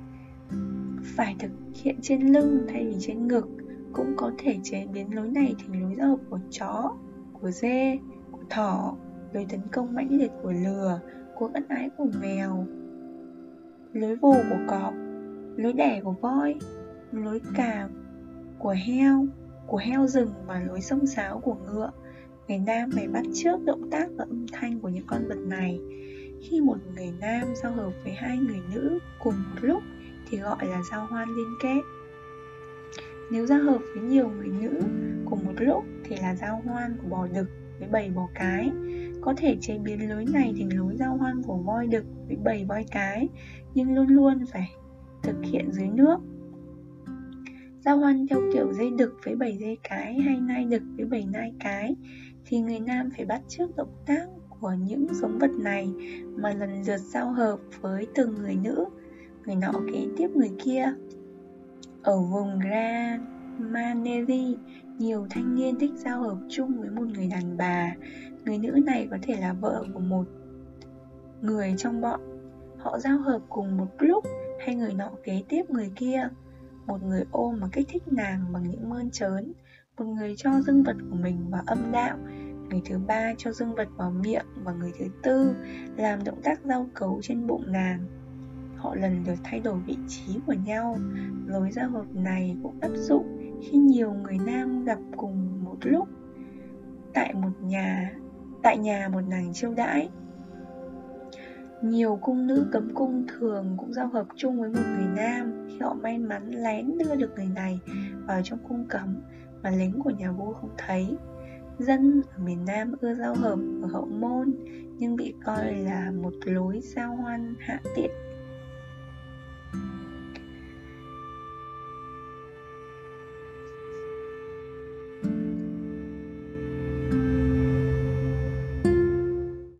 phải 1.16 1.36
thực 1.38 1.50
hiện 1.74 1.96
trên 2.02 2.32
lưng 2.32 2.66
thay 2.68 2.86
vì 2.86 2.96
trên 3.00 3.28
ngực, 3.28 3.48
cũng 3.92 4.14
có 4.16 4.30
thể 4.38 4.56
chế 4.62 4.86
biến 4.92 5.14
lối 5.14 5.28
này 5.28 5.54
thành 5.58 5.82
lối 5.82 5.94
ra 5.94 6.06
của 6.30 6.38
chó, 6.50 6.96
của 7.32 7.50
dê, 7.50 7.98
của 8.30 8.42
thỏ, 8.50 8.96
lối 9.32 9.46
tấn 9.48 9.60
công 9.72 9.94
mãnh 9.94 10.08
liệt 10.10 10.30
của 10.42 10.52
lừa 10.52 11.00
cuộc 11.34 11.52
ân 11.52 11.64
ái 11.68 11.90
của 11.96 12.06
mèo. 12.20 12.66
Lối 13.92 14.16
vồ 14.16 14.32
của 14.50 14.58
cọp, 14.68 14.94
lối 15.56 15.72
đẻ 15.72 16.00
của 16.04 16.14
voi, 16.20 16.54
lối 17.12 17.40
cào 17.54 17.88
của 18.58 18.74
heo 18.86 19.26
của 19.66 19.76
heo 19.76 20.06
rừng 20.06 20.30
và 20.46 20.60
lối 20.60 20.80
sông 20.80 21.06
sáo 21.06 21.40
của 21.40 21.54
ngựa. 21.54 21.90
Người 22.48 22.58
nam 22.58 22.90
phải 22.94 23.08
bắt 23.08 23.24
chước 23.34 23.64
động 23.64 23.90
tác 23.90 24.08
và 24.16 24.24
âm 24.24 24.46
thanh 24.52 24.80
của 24.80 24.88
những 24.88 25.06
con 25.06 25.28
vật 25.28 25.38
này. 25.46 25.80
Khi 26.42 26.60
một 26.60 26.76
người 26.94 27.12
nam 27.20 27.48
giao 27.62 27.72
hợp 27.72 27.92
với 28.04 28.12
hai 28.12 28.38
người 28.38 28.60
nữ 28.74 28.98
cùng 29.24 29.34
một 29.34 29.60
lúc 29.60 29.82
thì 30.26 30.38
gọi 30.38 30.66
là 30.66 30.82
giao 30.90 31.06
hoan 31.06 31.28
liên 31.28 31.54
kết. 31.62 31.80
Nếu 33.30 33.46
giao 33.46 33.62
hợp 33.62 33.78
với 33.94 34.02
nhiều 34.02 34.28
người 34.28 34.48
nữ 34.48 34.80
cùng 35.24 35.44
một 35.44 35.54
lúc 35.56 35.84
thì 36.04 36.16
là 36.16 36.34
giao 36.34 36.62
hoan 36.64 36.96
của 37.02 37.08
bò 37.08 37.26
đực 37.26 37.46
với 37.78 37.88
bầy 37.88 38.10
bò 38.10 38.28
cái. 38.34 38.70
Có 39.20 39.34
thể 39.36 39.56
chế 39.60 39.78
biến 39.78 40.10
lối 40.10 40.24
này 40.32 40.54
thành 40.58 40.78
lối 40.78 40.96
giao 40.96 41.16
hoan 41.16 41.42
của 41.42 41.56
voi 41.56 41.86
đực 41.86 42.04
với 42.28 42.36
bầy 42.44 42.64
voi 42.64 42.84
cái, 42.90 43.28
nhưng 43.74 43.94
luôn 43.94 44.06
luôn 44.08 44.46
phải 44.52 44.70
thực 45.22 45.36
hiện 45.42 45.72
dưới 45.72 45.88
nước. 45.88 46.16
Giao 47.80 47.98
hoan 47.98 48.26
theo 48.26 48.40
kiểu 48.52 48.72
dây 48.72 48.90
đực 48.98 49.14
với 49.24 49.34
bầy 49.34 49.56
dây 49.56 49.78
cái 49.88 50.20
hay 50.20 50.40
nai 50.40 50.64
đực 50.64 50.82
với 50.96 51.06
bầy 51.06 51.24
nai 51.32 51.52
cái 51.60 51.96
thì 52.44 52.60
người 52.60 52.80
nam 52.80 53.10
phải 53.16 53.26
bắt 53.26 53.42
chước 53.48 53.76
động 53.76 53.94
tác 54.06 54.26
của 54.60 54.72
những 54.72 55.06
giống 55.12 55.38
vật 55.38 55.50
này 55.50 55.92
mà 56.36 56.54
lần 56.54 56.82
lượt 56.86 56.96
giao 56.96 57.32
hợp 57.32 57.58
với 57.80 58.06
từng 58.14 58.34
người 58.34 58.56
nữ 58.56 58.84
người 59.46 59.56
nọ 59.56 59.72
kế 59.92 60.06
tiếp 60.16 60.28
người 60.34 60.50
kia. 60.58 60.92
Ở 62.02 62.20
vùng 62.20 62.58
Ramaneri 62.70 64.56
nhiều 64.98 65.26
thanh 65.30 65.54
niên 65.54 65.78
thích 65.78 65.92
giao 65.96 66.22
hợp 66.22 66.36
chung 66.48 66.80
với 66.80 66.90
một 66.90 67.06
người 67.14 67.26
đàn 67.26 67.56
bà. 67.56 67.94
Người 68.44 68.58
nữ 68.58 68.70
này 68.86 69.08
có 69.10 69.16
thể 69.22 69.40
là 69.40 69.52
vợ 69.52 69.84
của 69.94 70.00
một 70.00 70.24
người 71.42 71.74
trong 71.78 72.00
bọn. 72.00 72.20
Họ 72.78 72.98
giao 72.98 73.18
hợp 73.18 73.42
cùng 73.48 73.76
một 73.76 73.88
lúc 73.98 74.24
hay 74.60 74.74
người 74.74 74.94
nọ 74.94 75.10
kế 75.24 75.42
tiếp 75.48 75.70
người 75.70 75.92
kia. 75.96 76.28
Một 76.86 77.02
người 77.02 77.24
ôm 77.30 77.58
và 77.60 77.68
kích 77.72 77.86
thích 77.88 78.02
nàng 78.06 78.52
bằng 78.52 78.70
những 78.70 78.90
mơn 78.90 79.10
trớn. 79.10 79.52
Một 79.96 80.04
người 80.04 80.34
cho 80.36 80.60
dương 80.60 80.82
vật 80.82 80.96
của 81.10 81.16
mình 81.16 81.50
vào 81.50 81.62
âm 81.66 81.92
đạo. 81.92 82.18
Người 82.70 82.82
thứ 82.84 82.98
ba 83.06 83.32
cho 83.38 83.52
dương 83.52 83.74
vật 83.74 83.88
vào 83.96 84.10
miệng 84.10 84.46
và 84.64 84.72
người 84.72 84.92
thứ 84.98 85.04
tư 85.22 85.54
làm 85.96 86.24
động 86.24 86.42
tác 86.42 86.60
giao 86.64 86.86
cấu 86.94 87.18
trên 87.22 87.46
bụng 87.46 87.64
nàng 87.66 88.15
họ 88.76 88.94
lần 88.94 89.24
lượt 89.26 89.38
thay 89.44 89.60
đổi 89.60 89.78
vị 89.86 89.96
trí 90.08 90.40
của 90.46 90.52
nhau. 90.52 90.98
Lối 91.46 91.70
giao 91.70 91.90
hợp 91.90 92.06
này 92.14 92.56
cũng 92.62 92.80
áp 92.80 92.90
dụng 92.94 93.38
khi 93.62 93.78
nhiều 93.78 94.12
người 94.12 94.38
nam 94.46 94.84
gặp 94.84 94.98
cùng 95.16 95.64
một 95.64 95.76
lúc 95.80 96.08
tại 97.14 97.34
một 97.34 97.52
nhà, 97.62 98.12
tại 98.62 98.78
nhà 98.78 99.08
một 99.12 99.20
nàng 99.28 99.52
chiêu 99.52 99.74
đãi. 99.74 100.08
Nhiều 101.82 102.18
cung 102.22 102.46
nữ 102.46 102.66
cấm 102.72 102.94
cung 102.94 103.26
thường 103.28 103.76
cũng 103.78 103.92
giao 103.92 104.08
hợp 104.08 104.26
chung 104.36 104.60
với 104.60 104.70
một 104.70 104.82
người 104.96 105.06
nam 105.16 105.66
khi 105.68 105.78
họ 105.80 105.94
may 105.94 106.18
mắn 106.18 106.50
lén 106.50 106.98
đưa 106.98 107.16
được 107.16 107.30
người 107.36 107.48
này 107.54 107.80
vào 108.26 108.40
trong 108.44 108.58
cung 108.68 108.86
cấm 108.88 109.16
mà 109.62 109.70
lính 109.70 110.02
của 110.04 110.10
nhà 110.10 110.32
vua 110.32 110.52
không 110.52 110.70
thấy. 110.78 111.16
Dân 111.78 112.22
ở 112.36 112.44
miền 112.44 112.64
Nam 112.64 112.92
ưa 113.00 113.14
giao 113.14 113.34
hợp 113.34 113.58
ở 113.82 113.88
hậu 113.88 114.06
môn 114.06 114.54
nhưng 114.98 115.16
bị 115.16 115.34
coi 115.44 115.74
là 115.74 116.12
một 116.22 116.32
lối 116.44 116.80
giao 116.82 117.16
hoan 117.16 117.54
hạ 117.58 117.80
tiện. 117.96 118.10